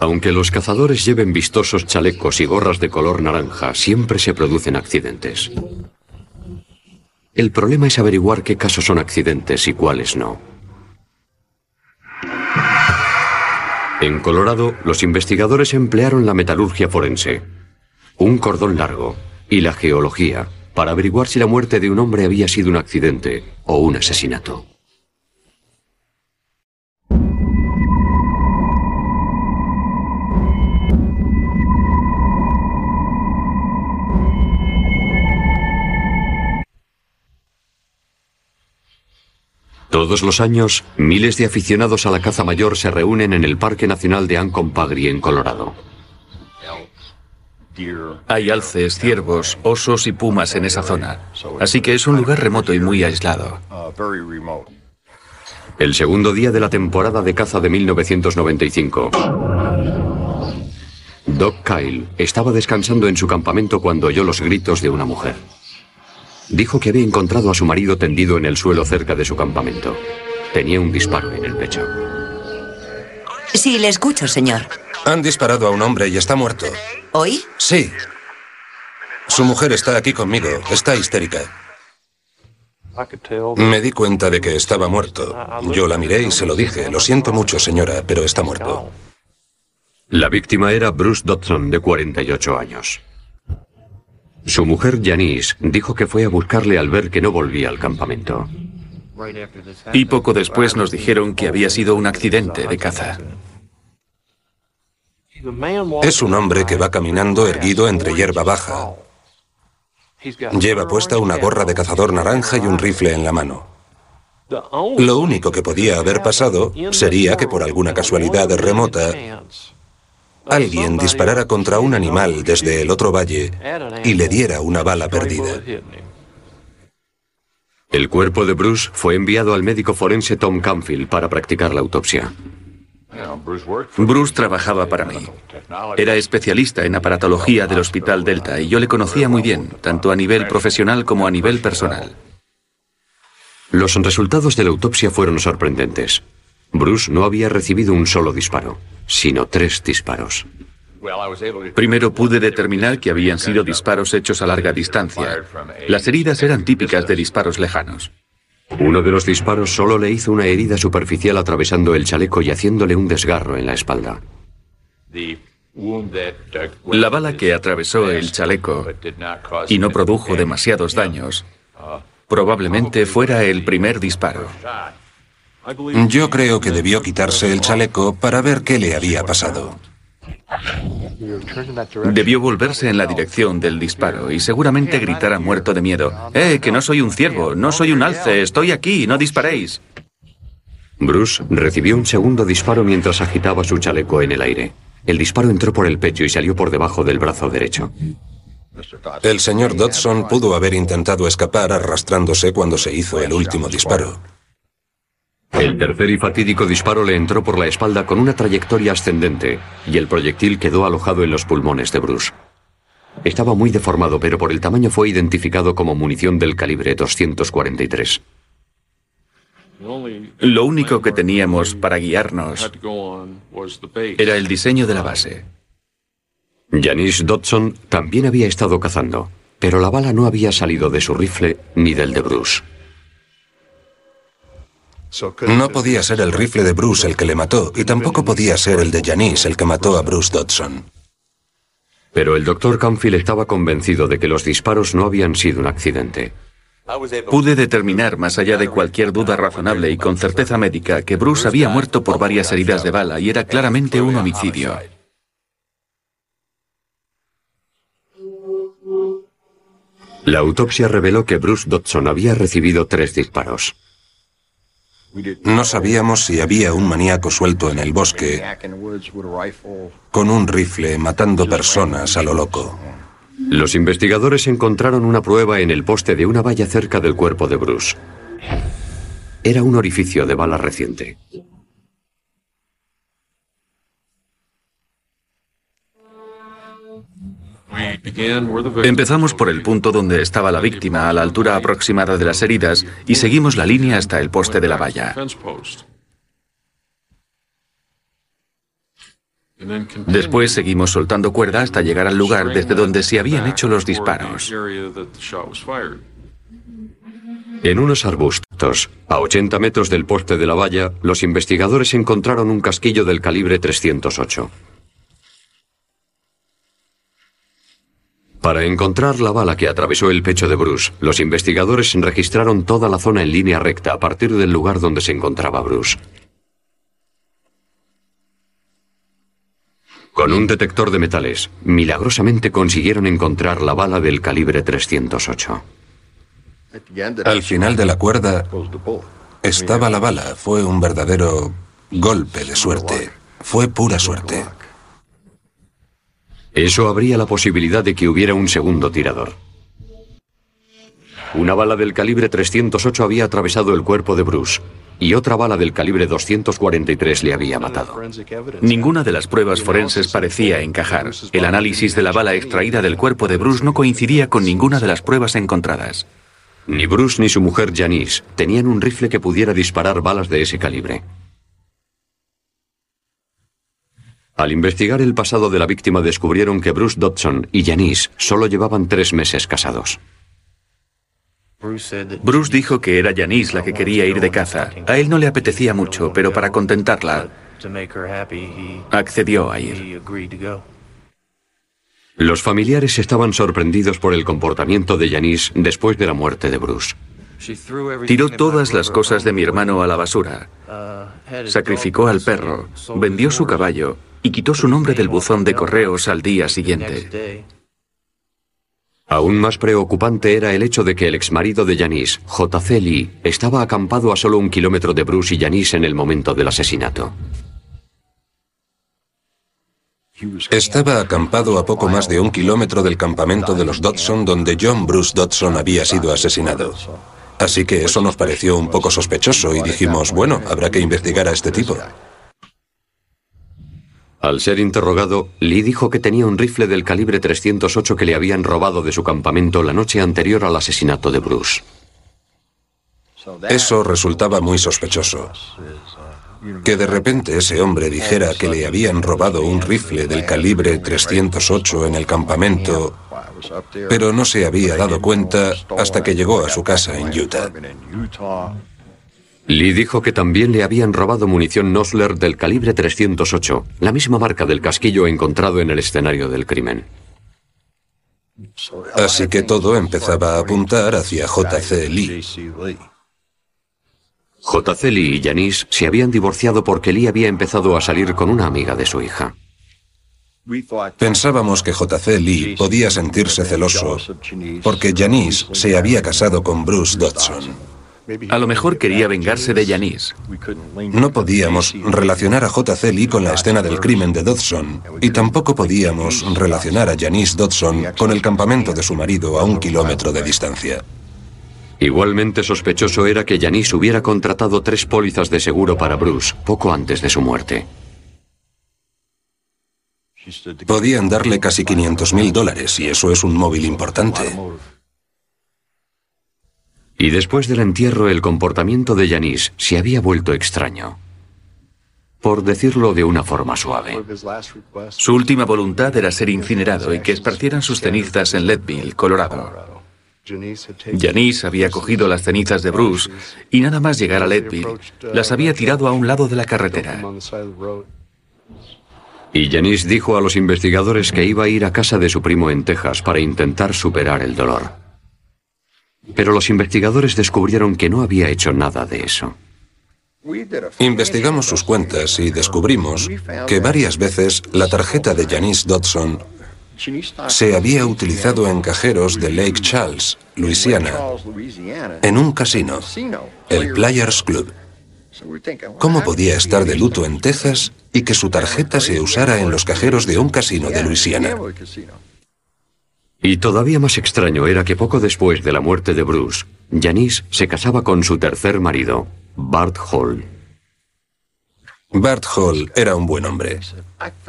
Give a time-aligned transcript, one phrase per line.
[0.00, 5.50] Aunque los cazadores lleven vistosos chalecos y gorras de color naranja, siempre se producen accidentes.
[7.34, 10.40] El problema es averiguar qué casos son accidentes y cuáles no.
[14.00, 17.42] En Colorado, los investigadores emplearon la metalurgia forense,
[18.16, 19.16] un cordón largo
[19.50, 23.42] y la geología para averiguar si la muerte de un hombre había sido un accidente
[23.64, 24.67] o un asesinato.
[39.90, 43.86] Todos los años, miles de aficionados a la caza mayor se reúnen en el Parque
[43.86, 45.74] Nacional de Uncompahgre, en Colorado.
[48.26, 52.74] Hay alces, ciervos, osos y pumas en esa zona, así que es un lugar remoto
[52.74, 53.60] y muy aislado.
[55.78, 59.10] El segundo día de la temporada de caza de 1995.
[61.26, 65.36] Doc Kyle estaba descansando en su campamento cuando oyó los gritos de una mujer.
[66.48, 69.96] Dijo que había encontrado a su marido tendido en el suelo cerca de su campamento.
[70.52, 71.86] Tenía un disparo en el pecho.
[73.52, 74.62] Sí, le escucho, señor.
[75.04, 76.66] Han disparado a un hombre y está muerto.
[77.12, 77.42] ¿Hoy?
[77.58, 77.90] Sí.
[79.26, 80.48] Su mujer está aquí conmigo.
[80.70, 81.40] Está histérica.
[83.56, 85.36] Me di cuenta de que estaba muerto.
[85.72, 86.90] Yo la miré y se lo dije.
[86.90, 88.90] Lo siento mucho, señora, pero está muerto.
[90.08, 93.00] La víctima era Bruce Dodson, de 48 años.
[94.46, 98.48] Su mujer Janice dijo que fue a buscarle al ver que no volvía al campamento.
[99.92, 103.18] Y poco después nos dijeron que había sido un accidente de caza.
[106.02, 108.94] Es un hombre que va caminando erguido entre hierba baja.
[110.58, 113.66] Lleva puesta una gorra de cazador naranja y un rifle en la mano.
[114.98, 119.12] Lo único que podía haber pasado sería que por alguna casualidad remota
[120.48, 123.50] alguien disparara contra un animal desde el otro valle
[124.04, 125.62] y le diera una bala perdida.
[127.90, 132.32] El cuerpo de Bruce fue enviado al médico forense Tom Canfield para practicar la autopsia.
[133.96, 135.26] Bruce trabajaba para mí.
[135.96, 140.16] Era especialista en aparatología del Hospital Delta y yo le conocía muy bien, tanto a
[140.16, 142.14] nivel profesional como a nivel personal.
[143.70, 146.22] Los resultados de la autopsia fueron sorprendentes.
[146.72, 148.78] Bruce no había recibido un solo disparo,
[149.08, 150.46] sino tres disparos.
[151.74, 155.44] Primero pude determinar que habían sido disparos hechos a larga distancia.
[155.88, 158.12] Las heridas eran típicas de disparos lejanos.
[158.78, 162.94] Uno de los disparos solo le hizo una herida superficial atravesando el chaleco y haciéndole
[162.94, 164.20] un desgarro en la espalda.
[166.92, 168.86] La bala que atravesó el chaleco
[169.68, 171.44] y no produjo demasiados daños
[172.28, 174.46] probablemente fuera el primer disparo.
[176.08, 179.78] Yo creo que debió quitarse el chaleco para ver qué le había pasado.
[182.12, 186.12] Debió volverse en la dirección del disparo y seguramente gritara muerto de miedo.
[186.32, 187.54] ¡Eh, que no soy un ciervo!
[187.54, 188.42] ¡No soy un alce!
[188.42, 189.06] ¡Estoy aquí!
[189.06, 189.80] ¡No disparéis!
[190.98, 194.72] Bruce recibió un segundo disparo mientras agitaba su chaleco en el aire.
[195.06, 197.92] El disparo entró por el pecho y salió por debajo del brazo derecho.
[199.22, 204.18] El señor Dodson pudo haber intentado escapar arrastrándose cuando se hizo el último disparo.
[205.52, 209.58] El tercer y fatídico disparo le entró por la espalda con una trayectoria ascendente
[209.90, 212.32] y el proyectil quedó alojado en los pulmones de Bruce.
[213.24, 218.20] Estaba muy deformado, pero por el tamaño fue identificado como munición del calibre 243.
[220.38, 222.70] Lo único que teníamos para guiarnos
[224.18, 225.44] era el diseño de la base.
[226.70, 231.56] Janice Dodson también había estado cazando, pero la bala no había salido de su rifle
[231.74, 232.62] ni del de Bruce.
[235.48, 238.80] No podía ser el rifle de Bruce el que le mató, y tampoco podía ser
[238.80, 240.84] el de Janice el que mató a Bruce Dodson.
[242.12, 246.32] Pero el doctor Canfield estaba convencido de que los disparos no habían sido un accidente.
[247.30, 251.68] Pude determinar, más allá de cualquier duda razonable y con certeza médica, que Bruce había
[251.68, 254.78] muerto por varias heridas de bala y era claramente un homicidio.
[260.24, 263.74] La autopsia reveló que Bruce Dodson había recibido tres disparos.
[265.44, 268.42] No sabíamos si había un maníaco suelto en el bosque
[270.10, 272.78] con un rifle matando personas a lo loco.
[273.38, 277.56] Los investigadores encontraron una prueba en el poste de una valla cerca del cuerpo de
[277.56, 277.96] Bruce.
[279.42, 281.16] Era un orificio de bala reciente.
[288.82, 292.84] Empezamos por el punto donde estaba la víctima, a la altura aproximada de las heridas,
[293.06, 295.14] y seguimos la línea hasta el poste de la valla.
[300.06, 304.52] Después seguimos soltando cuerda hasta llegar al lugar desde donde se habían hecho los disparos.
[307.62, 312.60] En unos arbustos, a 80 metros del poste de la valla, los investigadores encontraron un
[312.60, 314.50] casquillo del calibre 308.
[318.40, 322.98] Para encontrar la bala que atravesó el pecho de Bruce, los investigadores registraron toda la
[322.98, 325.98] zona en línea recta a partir del lugar donde se encontraba Bruce.
[330.12, 335.62] Con un detector de metales, milagrosamente consiguieron encontrar la bala del calibre 308.
[337.24, 338.44] Al final de la cuerda
[339.42, 340.34] estaba la bala.
[340.36, 341.52] Fue un verdadero
[341.90, 343.10] golpe de suerte.
[343.40, 344.44] Fue pura suerte.
[346.54, 349.34] Eso abría la posibilidad de que hubiera un segundo tirador.
[351.34, 354.60] Una bala del calibre 308 había atravesado el cuerpo de Bruce
[355.00, 358.00] y otra bala del calibre 243 le había matado.
[358.60, 361.10] Ninguna de las pruebas forenses parecía encajar.
[361.32, 364.88] El análisis de la bala extraída del cuerpo de Bruce no coincidía con ninguna de
[364.88, 366.06] las pruebas encontradas.
[366.66, 370.58] Ni Bruce ni su mujer Janice tenían un rifle que pudiera disparar balas de ese
[370.58, 371.02] calibre.
[374.38, 378.86] Al investigar el pasado de la víctima descubrieron que Bruce Dodson y Janice solo llevaban
[378.86, 379.98] tres meses casados.
[381.60, 384.70] Bruce dijo que era Janice la que quería ir de caza.
[384.86, 387.26] A él no le apetecía mucho, pero para contentarla,
[388.92, 390.00] accedió a ir.
[392.14, 396.94] Los familiares estaban sorprendidos por el comportamiento de Janice después de la muerte de Bruce.
[398.06, 400.48] Tiró todas las cosas de mi hermano a la basura.
[401.46, 406.22] Sacrificó al perro, vendió su caballo y quitó su nombre del buzón de correos al
[406.22, 407.44] día siguiente.
[409.10, 412.80] Aún más preocupante era el hecho de que el exmarido de Janice, J.C.
[412.80, 416.48] Lee, estaba acampado a solo un kilómetro de Bruce y Janice en el momento del
[416.48, 417.12] asesinato.
[420.50, 424.84] Estaba acampado a poco más de un kilómetro del campamento de los Dodson donde John
[424.84, 426.74] Bruce Dodson había sido asesinado.
[427.38, 431.32] Así que eso nos pareció un poco sospechoso y dijimos, bueno, habrá que investigar a
[431.32, 431.78] este tipo.
[434.20, 438.42] Al ser interrogado, Lee dijo que tenía un rifle del calibre 308 que le habían
[438.42, 441.62] robado de su campamento la noche anterior al asesinato de Bruce.
[443.48, 445.30] Eso resultaba muy sospechoso.
[446.64, 451.86] Que de repente ese hombre dijera que le habían robado un rifle del calibre 308
[451.86, 452.94] en el campamento,
[453.88, 457.50] pero no se había dado cuenta hasta que llegó a su casa en Utah.
[459.48, 464.44] Lee dijo que también le habían robado munición Nosler del calibre 308, la misma marca
[464.44, 466.84] del casquillo encontrado en el escenario del crimen.
[468.94, 471.88] Así que todo empezaba a apuntar hacia J.C.
[471.88, 472.22] Lee.
[474.40, 474.90] J.C.
[474.90, 478.76] Lee y Janice se habían divorciado porque Lee había empezado a salir con una amiga
[478.76, 479.34] de su hija.
[480.98, 482.20] Pensábamos que J.C.
[482.20, 483.96] Lee podía sentirse celoso
[484.62, 487.77] porque Janice se había casado con Bruce Dodson.
[488.30, 490.14] A lo mejor quería vengarse de Janice.
[490.92, 492.92] No podíamos relacionar a J.C.
[492.92, 497.86] Lee con la escena del crimen de Dodson y tampoco podíamos relacionar a Janice Dodson
[497.98, 500.82] con el campamento de su marido a un kilómetro de distancia.
[501.80, 507.02] Igualmente sospechoso era que Janice hubiera contratado tres pólizas de seguro para Bruce poco antes
[507.02, 507.66] de su muerte.
[510.66, 514.22] Podían darle casi 500 mil dólares y eso es un móvil importante.
[516.98, 520.98] Y después del entierro el comportamiento de Janice se había vuelto extraño.
[522.20, 524.02] Por decirlo de una forma suave.
[524.90, 529.78] Su última voluntad era ser incinerado y que esparcieran sus cenizas en Leadville, Colorado.
[531.00, 533.08] Janice había cogido las cenizas de Bruce
[533.50, 534.78] y nada más llegar a Leadville,
[535.14, 537.00] las había tirado a un lado de la carretera.
[539.32, 542.50] Y Janice dijo a los investigadores que iba a ir a casa de su primo
[542.50, 544.87] en Texas para intentar superar el dolor.
[546.14, 549.34] Pero los investigadores descubrieron que no había hecho nada de eso.
[550.78, 553.08] Investigamos sus cuentas y descubrimos
[553.46, 556.18] que varias veces la tarjeta de Janice Dodson
[557.28, 560.94] se había utilizado en cajeros de Lake Charles, Luisiana,
[562.02, 562.80] en un casino,
[563.48, 564.52] el Players Club.
[565.78, 569.64] ¿Cómo podía estar de luto en Texas y que su tarjeta se usara en los
[569.64, 571.34] cajeros de un casino de Luisiana?
[573.20, 577.48] Y todavía más extraño era que poco después de la muerte de Bruce, Janice se
[577.48, 580.24] casaba con su tercer marido, Bart Hall.
[581.90, 583.60] Bart Hall era un buen hombre.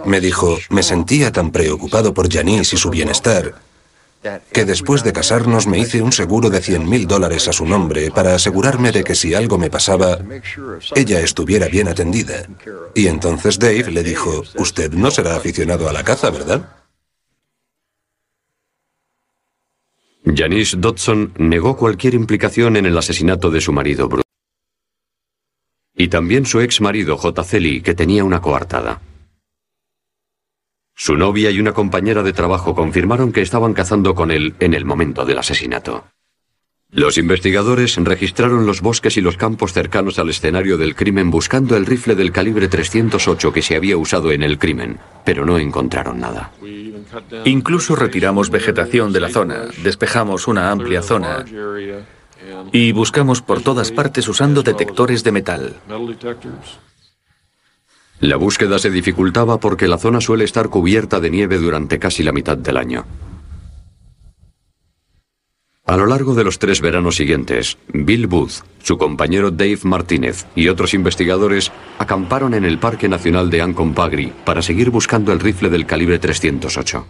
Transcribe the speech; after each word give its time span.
Me 0.06 0.20
dijo, 0.22 0.58
me 0.70 0.82
sentía 0.82 1.32
tan 1.32 1.52
preocupado 1.52 2.14
por 2.14 2.32
Janice 2.32 2.78
y 2.78 2.80
su 2.80 2.90
bienestar, 2.90 3.56
que 4.52 4.66
después 4.66 5.04
de 5.04 5.14
casarnos 5.14 5.68
me 5.68 5.78
hice 5.78 6.02
un 6.02 6.12
seguro 6.12 6.50
de 6.50 6.62
100 6.62 6.90
mil 6.90 7.06
dólares 7.06 7.48
a 7.48 7.54
su 7.54 7.66
nombre 7.66 8.12
para 8.12 8.34
asegurarme 8.34 8.92
de 8.92 9.04
que 9.04 9.14
si 9.14 9.34
algo 9.34 9.58
me 9.58 9.70
pasaba, 9.70 10.20
ella 10.96 11.20
estuviera 11.20 11.68
bien 11.68 11.90
atendida. 11.90 12.48
Y 12.96 13.08
entonces 13.08 13.60
Dave 13.60 13.92
le 13.92 14.04
dijo, 14.04 14.44
usted 14.56 14.94
no 14.94 15.12
será 15.12 15.36
aficionado 15.36 15.88
a 15.90 15.94
la 15.94 16.04
caza, 16.04 16.32
¿verdad? 16.32 16.79
Janice 20.36 20.78
Dodson 20.78 21.34
negó 21.38 21.76
cualquier 21.76 22.14
implicación 22.14 22.76
en 22.76 22.86
el 22.86 22.98
asesinato 22.98 23.50
de 23.50 23.62
su 23.62 23.72
marido 23.72 24.08
Bruce. 24.08 24.24
Y 25.96 26.08
también 26.08 26.46
su 26.46 26.62
ex 26.62 26.82
marido 26.82 27.18
J. 27.18 27.44
Celi, 27.44 27.82
que 27.82 27.96
tenía 27.96 28.24
una 28.24 28.42
coartada. 28.42 29.02
Su 30.96 31.16
novia 31.16 31.50
y 31.52 31.60
una 31.60 31.74
compañera 31.74 32.24
de 32.24 32.34
trabajo 32.34 32.76
confirmaron 32.76 33.32
que 33.32 33.42
estaban 33.42 33.74
cazando 33.74 34.16
con 34.16 34.32
él 34.32 34.56
en 34.60 34.74
el 34.74 34.86
momento 34.86 35.26
del 35.26 35.40
asesinato. 35.40 36.06
Los 36.92 37.20
investigadores 37.20 37.98
registraron 37.98 38.66
los 38.66 38.82
bosques 38.82 39.16
y 39.18 39.22
los 39.22 39.38
campos 39.38 39.74
cercanos 39.74 40.18
al 40.18 40.30
escenario 40.30 40.76
del 40.76 40.96
crimen 40.96 41.30
buscando 41.30 41.78
el 41.78 41.86
rifle 41.86 42.16
del 42.16 42.32
calibre 42.32 42.68
308 42.68 43.54
que 43.54 43.62
se 43.62 43.76
había 43.76 43.96
usado 43.96 44.32
en 44.32 44.42
el 44.42 44.58
crimen, 44.58 44.98
pero 45.24 45.46
no 45.46 45.60
encontraron 45.60 46.20
nada. 46.20 46.52
Incluso 47.46 47.96
retiramos 47.96 48.50
vegetación 48.50 49.14
de 49.14 49.20
la 49.20 49.30
zona, 49.30 49.66
despejamos 49.84 50.48
una 50.48 50.72
amplia 50.72 51.04
zona 51.04 51.46
y 52.72 52.92
buscamos 52.92 53.44
por 53.44 53.62
todas 53.62 53.92
partes 53.92 54.28
usando 54.28 54.64
detectores 54.64 55.24
de 55.24 55.32
metal. 55.32 55.76
La 58.20 58.36
búsqueda 58.38 58.80
se 58.80 58.90
dificultaba 58.90 59.60
porque 59.60 59.88
la 59.88 60.00
zona 60.00 60.22
suele 60.22 60.44
estar 60.44 60.70
cubierta 60.70 61.20
de 61.20 61.30
nieve 61.30 61.60
durante 61.60 62.00
casi 62.00 62.24
la 62.24 62.32
mitad 62.32 62.58
del 62.58 62.78
año. 62.78 63.06
A 65.90 65.98
lo 65.98 66.06
largo 66.06 66.36
de 66.36 66.44
los 66.44 66.60
tres 66.60 66.82
veranos 66.82 67.16
siguientes, 67.16 67.80
Bill 67.92 68.28
Booth, 68.28 68.62
su 68.84 69.00
compañero 69.00 69.50
Dave 69.50 69.80
Martínez 69.82 70.46
y 70.56 70.68
otros 70.68 70.94
investigadores 70.94 71.72
acamparon 71.98 72.54
en 72.54 72.64
el 72.64 72.78
Parque 72.78 73.10
Nacional 73.10 73.50
de 73.50 73.64
Uncompahgre 73.64 74.32
para 74.46 74.62
seguir 74.62 74.92
buscando 74.92 75.34
el 75.34 75.40
rifle 75.40 75.72
del 75.72 75.88
calibre 75.88 76.20
308. 76.20 77.08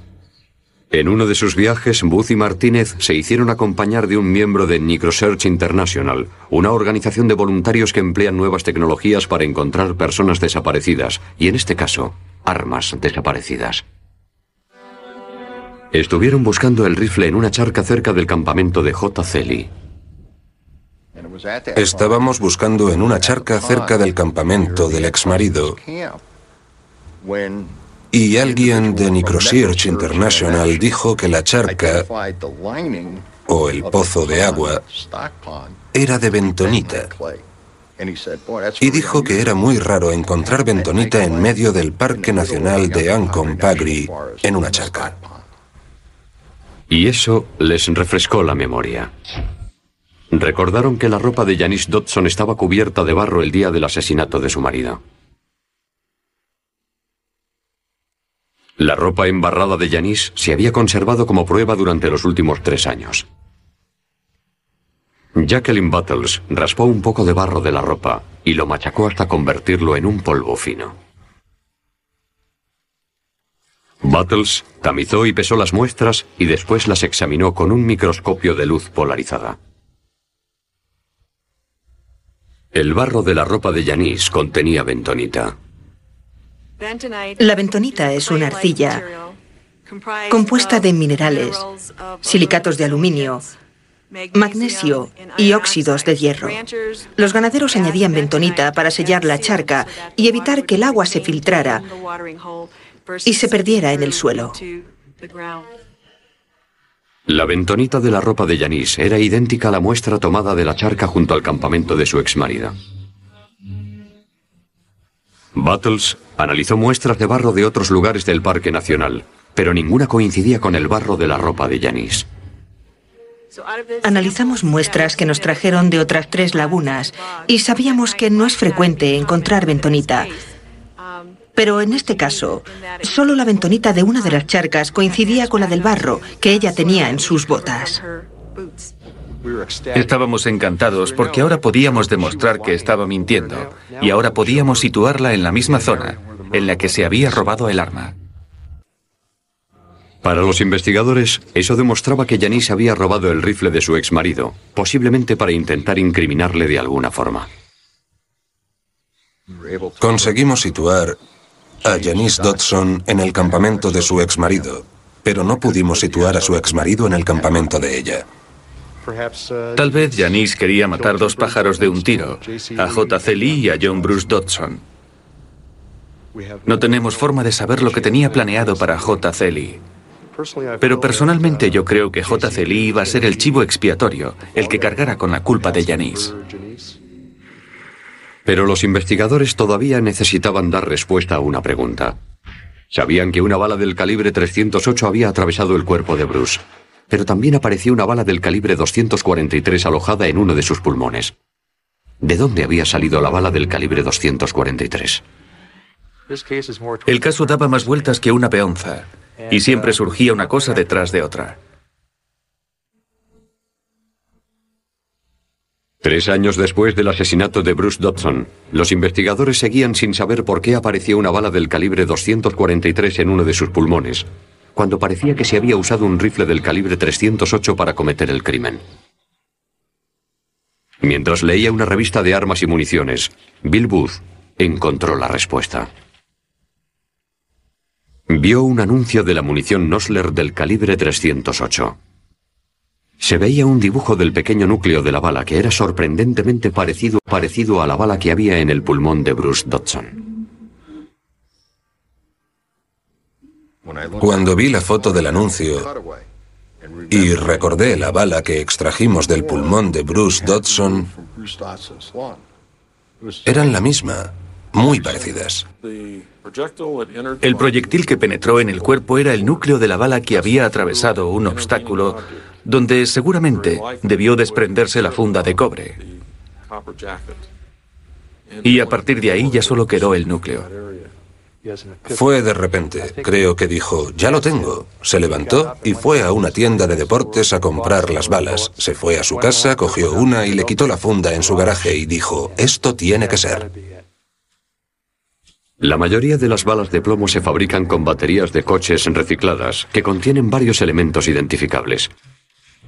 En 0.92 1.10
uno 1.10 1.28
de 1.28 1.36
sus 1.36 1.58
viajes, 1.58 2.04
Booth 2.04 2.32
y 2.32 2.38
Martínez 2.38 2.96
se 3.00 3.16
hicieron 3.16 3.50
acompañar 3.50 4.08
de 4.08 4.16
un 4.16 4.32
miembro 4.32 4.66
de 4.66 4.80
Necrosearch 4.80 5.46
International, 5.46 6.30
una 6.50 6.72
organización 6.72 7.28
de 7.28 7.34
voluntarios 7.34 7.92
que 7.92 8.00
emplean 8.00 8.38
nuevas 8.38 8.64
tecnologías 8.64 9.28
para 9.28 9.44
encontrar 9.44 9.96
personas 9.96 10.40
desaparecidas, 10.40 11.20
y 11.38 11.50
en 11.50 11.56
este 11.56 11.76
caso, 11.76 12.14
armas 12.46 12.96
desaparecidas. 13.02 13.84
Estuvieron 15.92 16.44
buscando 16.44 16.86
el 16.86 16.96
rifle 16.96 17.28
en 17.28 17.36
una 17.36 17.50
charca 17.50 17.84
cerca 17.84 18.14
del 18.14 18.28
campamento 18.28 18.84
de 18.84 18.94
J. 18.94 19.24
Celi. 19.24 19.70
Estábamos 21.76 22.40
buscando 22.40 22.92
en 22.92 23.02
una 23.02 23.20
charca 23.20 23.60
cerca 23.60 23.98
del 23.98 24.14
campamento 24.14 24.90
del 24.90 25.06
exmarido 25.06 25.76
y 28.12 28.38
alguien 28.38 28.96
de 28.96 29.12
Necrosearch 29.12 29.86
International 29.86 30.78
dijo 30.80 31.16
que 31.16 31.28
la 31.28 31.44
charca 31.44 32.06
o 33.48 33.70
el 33.70 33.84
pozo 33.84 34.26
de 34.26 34.44
agua 34.44 34.82
era 35.94 36.20
de 36.20 36.30
bentonita. 36.30 37.08
Y 38.80 38.92
dijo 38.92 39.24
que 39.24 39.42
era 39.42 39.54
muy 39.56 39.78
raro 39.78 40.12
encontrar 40.12 40.64
bentonita 40.64 41.24
en 41.24 41.42
medio 41.42 41.72
del 41.72 41.94
Parque 41.94 42.32
Nacional 42.32 42.90
de 42.90 43.14
Uncompahgre 43.14 44.10
en 44.42 44.56
una 44.56 44.72
charca. 44.72 45.16
Y 46.90 47.08
eso 47.08 47.48
les 47.60 47.88
refrescó 47.88 48.42
la 48.42 48.56
memoria. 48.56 49.12
Recordaron 50.32 50.98
que 50.98 51.08
la 51.08 51.20
ropa 51.20 51.46
de 51.46 51.56
Janice 51.56 51.92
Dodson 51.92 52.26
estaba 52.26 52.56
cubierta 52.56 53.04
de 53.04 53.14
barro 53.14 53.44
el 53.44 53.52
día 53.52 53.70
del 53.70 53.84
asesinato 53.84 54.40
de 54.40 54.50
su 54.50 54.60
marido. 54.60 55.02
La 58.78 58.96
ropa 58.96 59.28
embarrada 59.28 59.78
de 59.78 59.90
Janice 59.90 60.32
se 60.36 60.54
había 60.54 60.72
conservado 60.72 61.28
como 61.28 61.46
prueba 61.46 61.76
durante 61.76 62.10
los 62.10 62.26
últimos 62.26 62.64
tres 62.64 62.88
años. 62.88 63.28
Jacqueline 65.36 65.92
Battles 65.92 66.42
raspó 66.50 66.86
un 66.86 67.02
poco 67.02 67.24
de 67.24 67.34
barro 67.34 67.62
de 67.62 67.72
la 67.72 67.82
ropa 67.82 68.24
y 68.44 68.54
lo 68.54 68.66
machacó 68.66 69.08
hasta 69.08 69.28
convertirlo 69.28 69.96
en 69.96 70.06
un 70.06 70.22
polvo 70.22 70.56
fino. 70.56 71.09
Battles 74.02 74.64
tamizó 74.82 75.26
y 75.26 75.34
pesó 75.34 75.56
las 75.56 75.74
muestras 75.74 76.26
y 76.38 76.46
después 76.46 76.88
las 76.88 77.04
examinó 77.04 77.54
con 77.54 77.72
un 77.72 77.86
microscopio 77.86 78.56
de 78.56 78.66
luz 78.66 78.90
polarizada. 78.90 79.60
El 82.72 82.94
barro 82.94 83.24
de 83.24 83.36
la 83.36 83.46
ropa 83.46 83.72
de 83.72 83.84
Janice 83.84 84.32
contenía 84.32 84.84
bentonita. 84.84 85.58
La 87.40 87.56
bentonita 87.56 88.14
es 88.14 88.32
una 88.32 88.48
arcilla 88.48 89.04
compuesta 90.30 90.80
de 90.80 90.94
minerales, 90.94 91.58
silicatos 92.22 92.78
de 92.78 92.86
aluminio, 92.86 93.42
magnesio 94.34 95.12
y 95.38 95.54
óxidos 95.54 96.06
de 96.06 96.16
hierro. 96.16 96.50
Los 97.16 97.34
ganaderos 97.34 97.76
añadían 97.76 98.14
bentonita 98.14 98.72
para 98.72 98.92
sellar 98.92 99.26
la 99.26 99.40
charca 99.40 99.88
y 100.16 100.28
evitar 100.28 100.66
que 100.66 100.76
el 100.76 100.84
agua 100.84 101.06
se 101.06 101.22
filtrara 101.22 101.84
y 103.26 103.34
se 103.34 103.48
perdiera 103.48 103.94
en 103.94 104.04
el 104.04 104.14
suelo. 104.14 104.54
La 107.26 107.46
bentonita 107.46 108.00
de 108.00 108.12
la 108.12 108.22
ropa 108.22 108.46
de 108.46 108.58
Yanis 108.58 108.98
era 108.98 109.20
idéntica 109.20 109.70
a 109.70 109.72
la 109.72 109.80
muestra 109.80 110.18
tomada 110.18 110.56
de 110.56 110.66
la 110.66 110.76
charca 110.76 111.06
junto 111.06 111.34
al 111.34 111.44
campamento 111.44 111.96
de 111.96 112.06
su 112.06 112.20
exmarido. 112.20 112.74
Battles 115.54 116.18
analizó 116.38 116.78
muestras 116.78 117.18
de 117.20 117.26
barro 117.26 117.52
de 117.52 117.66
otros 117.66 117.92
lugares 117.92 118.26
del 118.26 118.42
Parque 118.42 118.72
Nacional, 118.72 119.26
pero 119.54 119.74
ninguna 119.74 120.08
coincidía 120.08 120.60
con 120.60 120.76
el 120.76 120.88
barro 120.88 121.18
de 121.18 121.28
la 121.28 121.38
ropa 121.38 121.68
de 121.68 121.80
Yanis. 121.80 122.26
Analizamos 124.04 124.64
muestras 124.64 125.16
que 125.16 125.26
nos 125.26 125.42
trajeron 125.42 125.90
de 125.90 126.00
otras 126.00 126.30
tres 126.30 126.56
lagunas 126.56 127.14
y 127.48 127.60
sabíamos 127.60 128.16
que 128.16 128.30
no 128.30 128.46
es 128.46 128.56
frecuente 128.56 129.18
encontrar 129.18 129.66
bentonita. 129.66 130.28
Pero 131.60 131.82
en 131.82 131.92
este 131.92 132.16
caso, 132.16 132.64
solo 133.02 133.36
la 133.36 133.44
bentonita 133.44 133.92
de 133.92 134.02
una 134.02 134.22
de 134.22 134.32
las 134.32 134.48
charcas 134.48 134.94
coincidía 134.94 135.50
con 135.50 135.60
la 135.60 135.68
del 135.68 135.82
barro 135.82 136.22
que 136.40 136.54
ella 136.54 136.74
tenía 136.74 137.10
en 137.10 137.20
sus 137.20 137.48
botas. 137.48 138.02
Estábamos 139.94 140.46
encantados 140.46 141.12
porque 141.12 141.42
ahora 141.42 141.60
podíamos 141.60 142.08
demostrar 142.08 142.62
que 142.62 142.74
estaba 142.74 143.06
mintiendo 143.08 143.74
y 144.02 144.10
ahora 144.10 144.34
podíamos 144.34 144.80
situarla 144.80 145.34
en 145.34 145.44
la 145.44 145.52
misma 145.52 145.82
zona 145.82 146.18
en 146.54 146.66
la 146.66 146.78
que 146.78 146.88
se 146.88 147.04
había 147.04 147.30
robado 147.30 147.68
el 147.68 147.82
arma. 147.82 148.16
Para 150.22 150.40
los 150.40 150.62
investigadores, 150.62 151.42
eso 151.56 151.76
demostraba 151.76 152.26
que 152.26 152.40
Janice 152.40 152.72
había 152.72 152.96
robado 152.96 153.30
el 153.34 153.42
rifle 153.42 153.70
de 153.70 153.82
su 153.82 153.98
exmarido, 153.98 154.54
posiblemente 154.76 155.36
para 155.36 155.52
intentar 155.52 156.00
incriminarle 156.00 156.68
de 156.70 156.80
alguna 156.80 157.12
forma. 157.12 157.50
Conseguimos 160.00 160.62
situar 160.62 161.18
a 161.84 161.98
Janice 162.02 162.42
Dodson 162.42 163.04
en 163.08 163.20
el 163.20 163.34
campamento 163.34 163.92
de 163.92 164.02
su 164.02 164.22
exmarido, 164.22 164.84
pero 165.24 165.44
no 165.44 165.60
pudimos 165.60 166.00
situar 166.00 166.38
a 166.38 166.42
su 166.42 166.56
exmarido 166.56 167.08
en 167.08 167.14
el 167.14 167.26
campamento 167.26 167.80
de 167.80 167.98
ella. 167.98 168.26
Tal 169.76 169.92
vez 169.92 170.16
Janice 170.16 170.58
quería 170.58 170.88
matar 170.88 171.18
dos 171.18 171.36
pájaros 171.36 171.80
de 171.80 171.90
un 171.90 172.04
tiro, 172.04 172.40
a 172.78 172.88
J.C. 172.88 173.36
Lee 173.36 173.60
y 173.62 173.70
a 173.70 173.78
John 173.82 174.02
Bruce 174.02 174.28
Dodson. 174.28 174.80
No 176.66 176.80
tenemos 176.80 177.18
forma 177.18 177.44
de 177.44 177.52
saber 177.52 177.82
lo 177.82 177.92
que 177.92 178.02
tenía 178.02 178.32
planeado 178.32 178.76
para 178.76 179.00
J.C. 179.00 179.52
Lee. 179.52 179.80
Pero 180.80 181.02
personalmente 181.02 181.70
yo 181.70 181.84
creo 181.84 182.12
que 182.12 182.24
J.C. 182.24 182.66
Lee 182.66 182.88
iba 182.88 183.02
a 183.02 183.06
ser 183.06 183.26
el 183.26 183.38
chivo 183.38 183.62
expiatorio, 183.62 184.36
el 184.56 184.68
que 184.68 184.80
cargara 184.80 185.18
con 185.18 185.32
la 185.32 185.44
culpa 185.44 185.72
de 185.72 185.84
Janice. 185.84 186.34
Pero 188.50 188.66
los 188.66 188.84
investigadores 188.84 189.56
todavía 189.56 190.02
necesitaban 190.02 190.72
dar 190.72 190.90
respuesta 190.90 191.36
a 191.36 191.40
una 191.40 191.62
pregunta. 191.62 192.18
Sabían 192.90 193.32
que 193.32 193.44
una 193.44 193.58
bala 193.58 193.78
del 193.78 193.94
calibre 193.94 194.32
308 194.32 195.06
había 195.06 195.30
atravesado 195.30 195.76
el 195.76 195.86
cuerpo 195.86 196.18
de 196.18 196.24
Bruce, 196.24 196.60
pero 197.08 197.26
también 197.26 197.54
apareció 197.54 197.94
una 197.94 198.06
bala 198.06 198.24
del 198.24 198.42
calibre 198.42 198.76
243 198.76 199.86
alojada 199.86 200.28
en 200.28 200.40
uno 200.40 200.56
de 200.56 200.64
sus 200.64 200.82
pulmones. 200.82 201.36
¿De 202.22 202.38
dónde 202.38 202.64
había 202.64 202.86
salido 202.86 203.22
la 203.22 203.30
bala 203.30 203.52
del 203.52 203.68
calibre 203.68 204.02
243? 204.02 205.22
El 207.06 207.20
caso 207.20 207.46
daba 207.46 207.68
más 207.68 207.86
vueltas 207.86 208.20
que 208.20 208.32
una 208.32 208.50
peonza, 208.50 209.06
y 209.52 209.60
siempre 209.60 209.94
surgía 209.94 210.34
una 210.34 210.48
cosa 210.48 210.74
detrás 210.74 211.12
de 211.12 211.22
otra. 211.22 211.60
Tres 216.02 216.30
años 216.30 216.56
después 216.56 216.96
del 216.96 217.10
asesinato 217.10 217.62
de 217.62 217.74
Bruce 217.74 217.98
Dodson, 218.00 218.48
los 218.72 218.94
investigadores 218.94 219.60
seguían 219.60 219.96
sin 219.96 220.14
saber 220.14 220.46
por 220.46 220.62
qué 220.62 220.76
apareció 220.76 221.18
una 221.18 221.30
bala 221.30 221.52
del 221.52 221.68
calibre 221.68 222.06
243 222.06 223.20
en 223.20 223.30
uno 223.30 223.44
de 223.44 223.54
sus 223.54 223.70
pulmones, 223.70 224.26
cuando 224.74 224.98
parecía 224.98 225.36
que 225.36 225.44
se 225.44 225.58
había 225.58 225.76
usado 225.76 226.06
un 226.06 226.18
rifle 226.18 226.46
del 226.46 226.62
calibre 226.62 226.96
308 226.96 227.76
para 227.76 227.96
cometer 227.96 228.30
el 228.30 228.44
crimen. 228.44 228.80
Mientras 231.02 231.44
leía 231.44 231.70
una 231.70 231.84
revista 231.84 232.24
de 232.24 232.34
armas 232.34 232.64
y 232.64 232.68
municiones, 232.68 233.32
Bill 233.62 233.88
Booth 233.88 234.22
encontró 234.58 235.18
la 235.18 235.28
respuesta. 235.28 235.90
Vio 238.30 238.64
un 238.64 238.80
anuncio 238.80 239.26
de 239.26 239.34
la 239.34 239.42
munición 239.42 239.90
Nosler 239.90 240.32
del 240.32 240.54
calibre 240.54 240.96
308. 240.96 241.98
Se 243.20 243.38
veía 243.38 243.66
un 243.66 243.80
dibujo 243.80 244.16
del 244.16 244.32
pequeño 244.32 244.66
núcleo 244.66 245.04
de 245.04 245.12
la 245.12 245.20
bala 245.20 245.44
que 245.44 245.60
era 245.60 245.70
sorprendentemente 245.70 246.72
parecido, 246.72 247.20
parecido 247.24 247.82
a 247.82 247.86
la 247.86 247.98
bala 247.98 248.18
que 248.18 248.32
había 248.32 248.58
en 248.60 248.70
el 248.70 248.82
pulmón 248.82 249.24
de 249.24 249.34
Bruce 249.34 249.66
Dodson. 249.68 250.48
Cuando 254.20 254.56
vi 254.56 254.70
la 254.70 254.82
foto 254.82 255.12
del 255.12 255.28
anuncio 255.28 256.16
y 257.10 257.34
recordé 257.34 257.98
la 257.98 258.12
bala 258.12 258.42
que 258.42 258.62
extrajimos 258.62 259.28
del 259.28 259.44
pulmón 259.44 259.92
de 259.92 260.04
Bruce 260.04 260.46
Dodson, 260.46 261.08
eran 263.46 263.74
la 263.74 263.82
misma, 263.82 264.32
muy 264.72 265.02
parecidas. 265.02 265.68
El 267.42 267.56
proyectil 267.58 268.06
que 268.06 268.18
penetró 268.18 268.60
en 268.62 268.70
el 268.70 268.82
cuerpo 268.82 269.18
era 269.18 269.34
el 269.34 269.46
núcleo 269.46 269.78
de 269.78 269.88
la 269.90 269.98
bala 269.98 270.22
que 270.22 270.38
había 270.38 270.66
atravesado 270.66 271.30
un 271.30 271.48
obstáculo 271.48 272.16
donde 272.70 273.06
seguramente 273.08 273.82
debió 274.04 274.36
desprenderse 274.36 275.02
la 275.02 275.12
funda 275.12 275.42
de 275.42 275.56
cobre. 275.56 275.96
Y 278.64 278.80
a 278.80 278.86
partir 278.88 279.20
de 279.22 279.32
ahí 279.32 279.50
ya 279.50 279.62
solo 279.62 279.88
quedó 279.88 280.14
el 280.14 280.28
núcleo. 280.28 280.64
Fue 282.04 282.42
de 282.42 282.54
repente, 282.54 283.14
creo 283.22 283.56
que 283.56 283.68
dijo, 283.68 284.12
ya 284.16 284.32
lo 284.32 284.40
tengo. 284.40 284.86
Se 285.02 285.20
levantó 285.20 285.76
y 285.84 285.94
fue 285.94 286.22
a 286.22 286.32
una 286.32 286.52
tienda 286.52 286.88
de 286.88 286.96
deportes 286.96 287.54
a 287.54 287.60
comprar 287.60 288.12
las 288.12 288.30
balas. 288.30 288.72
Se 288.78 288.94
fue 288.94 289.20
a 289.20 289.24
su 289.24 289.38
casa, 289.38 289.76
cogió 289.76 290.14
una 290.14 290.46
y 290.46 290.54
le 290.54 290.64
quitó 290.64 290.88
la 290.88 290.98
funda 290.98 291.34
en 291.34 291.44
su 291.44 291.56
garaje 291.56 291.96
y 291.96 292.06
dijo, 292.06 292.52
esto 292.58 292.96
tiene 292.96 293.28
que 293.28 293.38
ser. 293.38 293.72
La 295.80 295.98
mayoría 295.98 296.38
de 296.38 296.50
las 296.50 296.66
balas 296.66 296.92
de 296.92 297.02
plomo 297.02 297.28
se 297.28 297.42
fabrican 297.42 297.86
con 297.86 298.04
baterías 298.06 298.52
de 298.52 298.64
coches 298.64 299.06
recicladas 299.06 299.88
que 299.92 300.04
contienen 300.04 300.50
varios 300.50 300.82
elementos 300.82 301.28
identificables. 301.28 302.10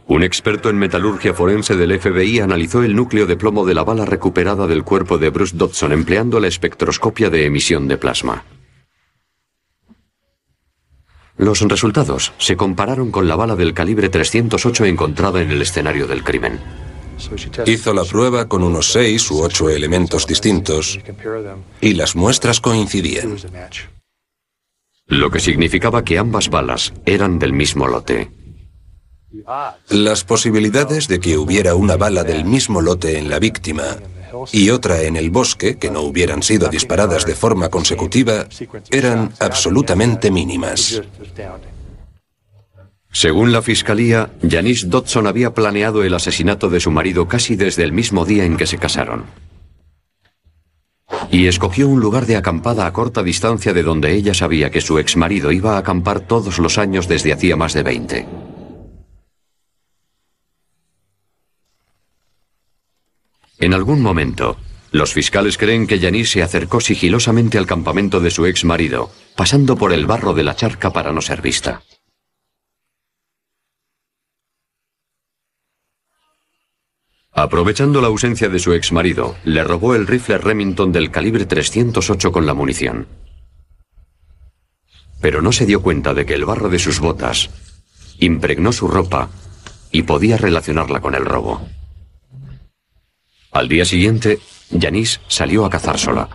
Un 0.07 0.23
experto 0.23 0.69
en 0.69 0.77
metalurgia 0.77 1.33
forense 1.33 1.75
del 1.75 1.97
FBI 1.99 2.39
analizó 2.39 2.83
el 2.83 2.95
núcleo 2.95 3.25
de 3.25 3.37
plomo 3.37 3.65
de 3.65 3.73
la 3.73 3.83
bala 3.83 4.05
recuperada 4.05 4.67
del 4.67 4.83
cuerpo 4.83 5.17
de 5.17 5.29
Bruce 5.29 5.55
Dodson 5.55 5.91
empleando 5.91 6.39
la 6.39 6.47
espectroscopia 6.47 7.29
de 7.29 7.45
emisión 7.45 7.87
de 7.87 7.97
plasma. 7.97 8.43
Los 11.37 11.61
resultados 11.61 12.33
se 12.37 12.55
compararon 12.55 13.09
con 13.09 13.27
la 13.27 13.35
bala 13.35 13.55
del 13.55 13.73
calibre 13.73 14.09
308 14.09 14.85
encontrada 14.85 15.41
en 15.41 15.51
el 15.51 15.61
escenario 15.61 16.07
del 16.07 16.23
crimen. 16.23 16.59
Hizo 17.65 17.93
la 17.93 18.03
prueba 18.03 18.47
con 18.47 18.63
unos 18.63 18.91
seis 18.91 19.29
u 19.31 19.41
ocho 19.41 19.69
elementos 19.69 20.27
distintos 20.27 20.99
y 21.79 21.93
las 21.93 22.15
muestras 22.15 22.59
coincidían. 22.59 23.37
Lo 25.07 25.29
que 25.29 25.39
significaba 25.39 26.03
que 26.03 26.17
ambas 26.17 26.49
balas 26.49 26.93
eran 27.05 27.37
del 27.39 27.53
mismo 27.53 27.87
lote. 27.87 28.29
Las 29.89 30.23
posibilidades 30.23 31.07
de 31.07 31.19
que 31.19 31.37
hubiera 31.37 31.75
una 31.75 31.97
bala 31.97 32.23
del 32.23 32.45
mismo 32.45 32.81
lote 32.81 33.17
en 33.17 33.29
la 33.29 33.39
víctima 33.39 33.97
y 34.51 34.69
otra 34.69 35.01
en 35.03 35.15
el 35.15 35.29
bosque 35.29 35.77
que 35.77 35.91
no 35.91 36.01
hubieran 36.01 36.43
sido 36.43 36.69
disparadas 36.69 37.25
de 37.25 37.35
forma 37.35 37.69
consecutiva 37.69 38.47
eran 38.89 39.31
absolutamente 39.39 40.31
mínimas. 40.31 41.01
Según 43.13 43.51
la 43.51 43.61
fiscalía, 43.61 44.31
Janice 44.47 44.87
Dodson 44.87 45.27
había 45.27 45.53
planeado 45.53 46.03
el 46.03 46.13
asesinato 46.13 46.69
de 46.69 46.79
su 46.79 46.91
marido 46.91 47.27
casi 47.27 47.57
desde 47.57 47.83
el 47.83 47.91
mismo 47.91 48.25
día 48.25 48.45
en 48.45 48.55
que 48.55 48.67
se 48.67 48.77
casaron. 48.77 49.25
Y 51.29 51.47
escogió 51.47 51.89
un 51.89 51.99
lugar 51.99 52.25
de 52.25 52.37
acampada 52.37 52.85
a 52.85 52.93
corta 52.93 53.21
distancia 53.21 53.73
de 53.73 53.83
donde 53.83 54.13
ella 54.13 54.33
sabía 54.33 54.69
que 54.69 54.81
su 54.81 54.97
exmarido 54.97 55.51
iba 55.51 55.75
a 55.75 55.79
acampar 55.79 56.21
todos 56.21 56.57
los 56.57 56.77
años 56.77 57.07
desde 57.09 57.33
hacía 57.33 57.57
más 57.57 57.73
de 57.73 57.83
20. 57.83 58.40
En 63.61 63.75
algún 63.75 64.01
momento, 64.01 64.57
los 64.91 65.13
fiscales 65.13 65.59
creen 65.59 65.85
que 65.85 65.99
Janice 65.99 66.31
se 66.31 66.41
acercó 66.41 66.81
sigilosamente 66.81 67.59
al 67.59 67.67
campamento 67.67 68.19
de 68.19 68.31
su 68.31 68.47
ex 68.47 68.65
marido, 68.65 69.11
pasando 69.37 69.77
por 69.77 69.93
el 69.93 70.07
barro 70.07 70.33
de 70.33 70.43
la 70.43 70.55
charca 70.55 70.91
para 70.91 71.13
no 71.13 71.21
ser 71.21 71.43
vista. 71.43 71.83
Aprovechando 77.31 78.01
la 78.01 78.07
ausencia 78.07 78.49
de 78.49 78.57
su 78.57 78.73
ex 78.73 78.91
marido, 78.91 79.35
le 79.43 79.63
robó 79.63 79.93
el 79.93 80.07
rifle 80.07 80.39
Remington 80.39 80.91
del 80.91 81.11
calibre 81.11 81.45
308 81.45 82.31
con 82.31 82.47
la 82.47 82.55
munición. 82.55 83.07
Pero 85.21 85.43
no 85.43 85.51
se 85.51 85.67
dio 85.67 85.83
cuenta 85.83 86.15
de 86.15 86.25
que 86.25 86.33
el 86.33 86.45
barro 86.45 86.67
de 86.67 86.79
sus 86.79 86.99
botas 86.99 87.51
impregnó 88.17 88.73
su 88.73 88.87
ropa 88.87 89.29
y 89.91 90.01
podía 90.01 90.37
relacionarla 90.37 90.99
con 90.99 91.13
el 91.13 91.25
robo. 91.25 91.61
Al 93.51 93.67
día 93.67 93.83
siguiente, 93.83 94.39
Janice 94.79 95.19
salió 95.27 95.65
a 95.65 95.69
cazar 95.69 95.99
sola. 95.99 96.29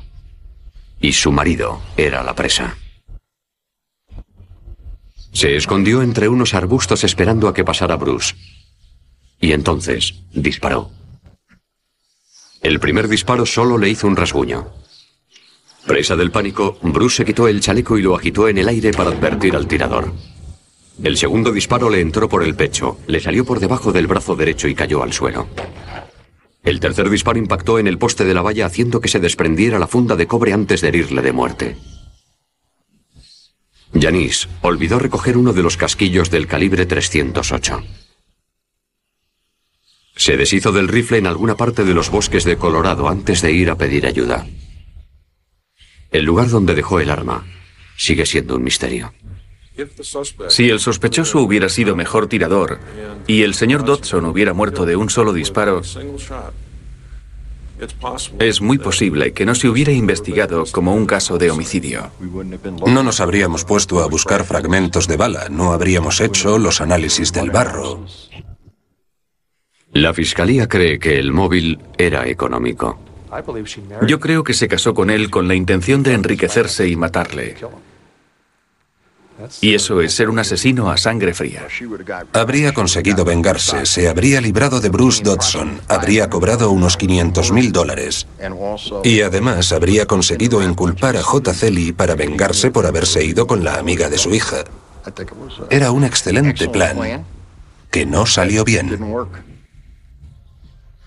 Y 1.01 1.13
su 1.13 1.33
marido 1.33 1.81
era 1.97 2.23
la 2.23 2.35
presa. 2.35 2.77
Se 5.33 5.57
escondió 5.57 6.03
entre 6.03 6.29
unos 6.29 6.55
arbustos 6.55 7.05
esperando 7.05 7.49
a 7.49 7.55
que 7.55 7.65
pasara 7.65 7.97
Bruce. 7.97 8.35
Y 9.41 9.53
entonces 9.53 10.15
disparó. 10.33 10.91
El 12.63 12.81
primer 12.81 13.09
disparo 13.09 13.47
solo 13.47 13.79
le 13.79 13.89
hizo 13.89 14.07
un 14.07 14.17
rasguño. 14.17 14.69
Presa 15.87 16.17
del 16.17 16.31
pánico, 16.31 16.79
Bruce 16.83 17.19
se 17.19 17.25
quitó 17.25 17.49
el 17.49 17.61
chaleco 17.61 17.97
y 17.97 18.03
lo 18.03 18.17
agitó 18.17 18.49
en 18.49 18.59
el 18.59 18.69
aire 18.69 18.93
para 18.93 19.11
advertir 19.11 19.55
al 19.55 19.67
tirador. 19.67 20.13
El 21.03 21.17
segundo 21.17 21.53
disparo 21.53 21.89
le 21.91 22.01
entró 22.01 22.29
por 22.29 22.43
el 22.43 22.57
pecho, 22.57 22.99
le 23.07 23.21
salió 23.21 23.45
por 23.45 23.61
debajo 23.61 23.93
del 23.93 24.07
brazo 24.07 24.35
derecho 24.35 24.69
y 24.69 24.75
cayó 24.75 25.03
al 25.03 25.13
suelo. 25.13 25.47
El 26.67 26.81
tercer 26.81 27.09
disparo 27.09 27.39
impactó 27.39 27.79
en 27.79 27.87
el 27.87 27.97
poste 27.97 28.25
de 28.25 28.35
la 28.35 28.43
valla 28.43 28.67
haciendo 28.67 29.01
que 29.01 29.07
se 29.07 29.21
desprendiera 29.21 29.79
la 29.79 29.87
funda 29.87 30.17
de 30.17 30.27
cobre 30.27 30.53
antes 30.53 30.81
de 30.81 30.89
herirle 30.89 31.23
de 31.23 31.33
muerte. 31.33 31.77
Janice 33.95 34.49
olvidó 34.63 34.99
recoger 34.99 35.37
uno 35.37 35.53
de 35.53 35.63
los 35.63 35.77
casquillos 35.77 36.29
del 36.29 36.49
calibre 36.49 36.85
308. 36.85 37.85
Se 40.17 40.37
deshizo 40.37 40.73
del 40.73 40.89
rifle 40.89 41.19
en 41.19 41.29
alguna 41.29 41.57
parte 41.57 41.85
de 41.85 41.95
los 41.95 42.11
bosques 42.11 42.43
de 42.43 42.57
Colorado 42.57 43.09
antes 43.09 43.43
de 43.43 43.53
ir 43.53 43.71
a 43.71 43.77
pedir 43.77 44.05
ayuda. 44.05 44.45
El 46.11 46.25
lugar 46.25 46.49
donde 46.49 46.75
dejó 46.75 46.99
el 46.99 47.11
arma 47.11 47.47
sigue 47.97 48.27
siendo 48.27 48.57
un 48.57 48.65
misterio. 48.65 49.15
Si 50.49 50.71
el 50.71 50.81
sospechoso 50.81 51.41
hubiera 51.41 51.69
sido 51.69 51.97
mejor 51.97 52.29
tirador 52.29 52.79
y 53.27 53.43
el 53.43 53.55
señor 53.55 53.85
Dodson 53.85 54.25
hubiera 54.25 54.53
muerto 54.53 54.87
de 54.87 54.97
un 54.97 55.11
solo 55.11 55.33
disparo, 55.33 55.83
es 58.39 58.61
muy 58.63 58.79
posible 58.79 59.33
que 59.33 59.45
no 59.45 59.55
se 59.55 59.69
hubiera 59.69 59.93
investigado 59.93 60.65
como 60.73 60.95
un 60.95 61.05
caso 61.07 61.37
de 61.37 61.51
homicidio. 61.51 62.11
No 62.87 63.03
nos 63.03 63.21
habríamos 63.21 63.65
puesto 63.65 64.03
a 64.03 64.07
buscar 64.07 64.45
fragmentos 64.45 65.07
de 65.07 65.17
bala, 65.17 65.49
no 65.51 65.73
habríamos 65.73 66.21
hecho 66.21 66.59
los 66.59 66.81
análisis 66.81 67.33
del 67.33 67.51
barro. 67.51 68.07
La 69.93 70.15
fiscalía 70.15 70.69
cree 70.69 70.99
que 70.99 71.19
el 71.19 71.33
móvil 71.33 71.79
era 71.99 72.27
económico. 72.29 72.99
Yo 74.07 74.21
creo 74.21 74.45
que 74.45 74.55
se 74.55 74.69
casó 74.69 74.95
con 74.95 75.11
él 75.11 75.31
con 75.31 75.49
la 75.49 75.55
intención 75.55 76.03
de 76.03 76.15
enriquecerse 76.15 76.89
y 76.89 76.97
matarle. 76.97 77.57
Y 79.61 79.75
eso 79.75 80.01
es 80.01 80.15
ser 80.15 80.29
un 80.31 80.39
asesino 80.39 80.91
a 80.91 80.97
sangre 80.97 81.35
fría. 81.35 81.67
Habría 82.33 82.73
conseguido 82.73 83.25
vengarse, 83.25 83.87
se 83.87 84.09
habría 84.09 84.41
librado 84.41 84.81
de 84.81 84.89
Bruce 84.89 85.23
Dodson, 85.23 85.81
habría 85.89 86.31
cobrado 86.31 86.71
unos 86.71 86.97
500 86.97 87.53
mil 87.53 87.73
dólares. 87.73 88.27
Y 89.05 89.21
además 89.21 89.73
habría 89.73 90.07
conseguido 90.07 90.63
inculpar 90.63 91.17
a 91.17 91.23
J. 91.23 91.53
Celi 91.53 91.93
para 91.93 92.15
vengarse 92.15 92.71
por 92.71 92.87
haberse 92.87 93.25
ido 93.25 93.47
con 93.47 93.65
la 93.65 93.79
amiga 93.79 94.09
de 94.09 94.19
su 94.19 94.35
hija. 94.35 94.65
Era 95.71 95.91
un 95.91 96.05
excelente 96.05 96.69
plan 96.69 97.25
que 97.91 98.07
no 98.07 98.27
salió 98.27 98.65
bien. 98.65 98.99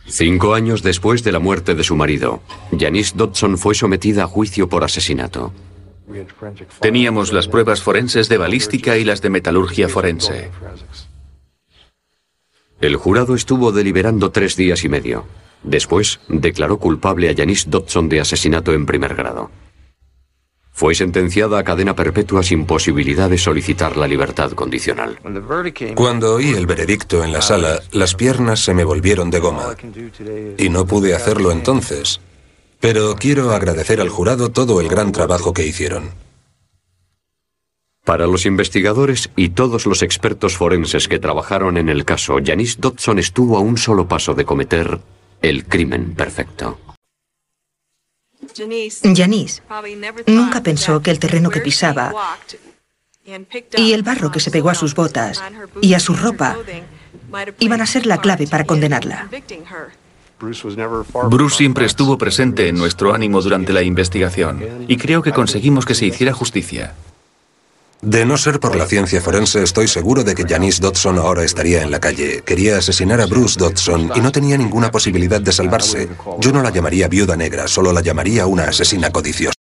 Cinco 0.07 0.55
años 0.55 0.81
después 0.81 1.23
de 1.23 1.31
la 1.31 1.39
muerte 1.39 1.75
de 1.75 1.83
su 1.83 1.95
marido, 1.95 2.41
Janice 2.77 3.13
Dodson 3.15 3.57
fue 3.59 3.75
sometida 3.75 4.23
a 4.23 4.27
juicio 4.27 4.67
por 4.67 4.83
asesinato. 4.83 5.53
Teníamos 6.79 7.33
las 7.33 7.47
pruebas 7.47 7.81
forenses 7.81 8.29
de 8.29 8.37
balística 8.37 8.97
y 8.97 9.03
las 9.03 9.21
de 9.21 9.29
metalurgia 9.29 9.89
forense. 9.89 10.49
El 12.81 12.95
jurado 12.95 13.35
estuvo 13.35 13.71
deliberando 13.71 14.31
tres 14.31 14.55
días 14.55 14.83
y 14.83 14.89
medio. 14.89 15.25
Después 15.63 16.21
declaró 16.29 16.77
culpable 16.77 17.29
a 17.29 17.35
Janice 17.35 17.69
Dodson 17.69 18.07
de 18.07 18.21
asesinato 18.21 18.73
en 18.73 18.85
primer 18.85 19.15
grado. 19.15 19.51
Fue 20.71 20.95
sentenciada 20.95 21.59
a 21.59 21.63
cadena 21.65 21.93
perpetua 21.93 22.41
sin 22.41 22.65
posibilidad 22.65 23.29
de 23.29 23.37
solicitar 23.37 23.97
la 23.97 24.07
libertad 24.07 24.51
condicional. 24.53 25.19
Cuando 25.93 26.35
oí 26.35 26.51
el 26.51 26.67
veredicto 26.67 27.21
en 27.21 27.33
la 27.33 27.41
sala, 27.41 27.81
las 27.91 28.15
piernas 28.15 28.61
se 28.61 28.73
me 28.73 28.85
volvieron 28.85 29.29
de 29.29 29.39
goma. 29.39 29.75
Y 30.57 30.69
no 30.69 30.85
pude 30.85 31.13
hacerlo 31.13 31.51
entonces. 31.51 32.21
Pero 32.79 33.15
quiero 33.15 33.51
agradecer 33.51 33.99
al 33.99 34.09
jurado 34.09 34.49
todo 34.49 34.79
el 34.79 34.87
gran 34.87 35.11
trabajo 35.11 35.53
que 35.53 35.65
hicieron. 35.65 36.11
Para 38.05 38.25
los 38.25 38.45
investigadores 38.45 39.29
y 39.35 39.49
todos 39.49 39.85
los 39.85 40.01
expertos 40.01 40.57
forenses 40.57 41.07
que 41.07 41.19
trabajaron 41.19 41.77
en 41.77 41.89
el 41.89 42.05
caso, 42.05 42.37
Janice 42.43 42.77
Dodson 42.79 43.19
estuvo 43.19 43.57
a 43.57 43.59
un 43.59 43.77
solo 43.77 44.07
paso 44.07 44.33
de 44.33 44.45
cometer 44.45 44.99
el 45.41 45.65
crimen 45.65 46.15
perfecto. 46.15 46.79
Janice 48.55 49.61
nunca 50.25 50.63
pensó 50.63 51.01
que 51.01 51.11
el 51.11 51.19
terreno 51.19 51.49
que 51.49 51.59
pisaba 51.59 52.13
y 53.77 53.91
el 53.91 54.03
barro 54.03 54.31
que 54.31 54.39
se 54.39 54.49
pegó 54.49 54.69
a 54.69 54.75
sus 54.75 54.95
botas 54.95 55.43
y 55.81 55.93
a 55.93 55.99
su 55.99 56.15
ropa 56.15 56.57
iban 57.59 57.81
a 57.81 57.85
ser 57.85 58.05
la 58.05 58.21
clave 58.21 58.47
para 58.47 58.65
condenarla. 58.65 59.29
Bruce 60.39 61.55
siempre 61.57 61.85
estuvo 61.85 62.17
presente 62.17 62.67
en 62.69 62.75
nuestro 62.75 63.13
ánimo 63.13 63.41
durante 63.41 63.73
la 63.73 63.83
investigación 63.83 64.85
y 64.87 64.97
creo 64.97 65.21
que 65.21 65.31
conseguimos 65.31 65.85
que 65.85 65.95
se 65.95 66.05
hiciera 66.05 66.33
justicia. 66.33 66.95
De 68.01 68.25
no 68.25 68.37
ser 68.37 68.61
por 68.61 68.77
la 68.77 68.85
ciencia 68.85 69.19
forense, 69.19 69.61
estoy 69.61 69.89
seguro 69.89 70.23
de 70.23 70.33
que 70.33 70.45
Janice 70.47 70.81
Dodson 70.81 71.17
ahora 71.17 71.43
estaría 71.43 71.83
en 71.83 71.91
la 71.91 71.99
calle. 71.99 72.41
Quería 72.45 72.77
asesinar 72.77 73.19
a 73.19 73.25
Bruce 73.25 73.59
Dodson 73.59 74.11
y 74.15 74.21
no 74.21 74.31
tenía 74.31 74.57
ninguna 74.57 74.89
posibilidad 74.89 75.41
de 75.41 75.51
salvarse. 75.51 76.07
Yo 76.39 76.53
no 76.53 76.61
la 76.61 76.69
llamaría 76.69 77.09
viuda 77.09 77.35
negra, 77.35 77.67
solo 77.67 77.91
la 77.91 78.01
llamaría 78.01 78.45
una 78.45 78.63
asesina 78.63 79.11
codiciosa. 79.11 79.58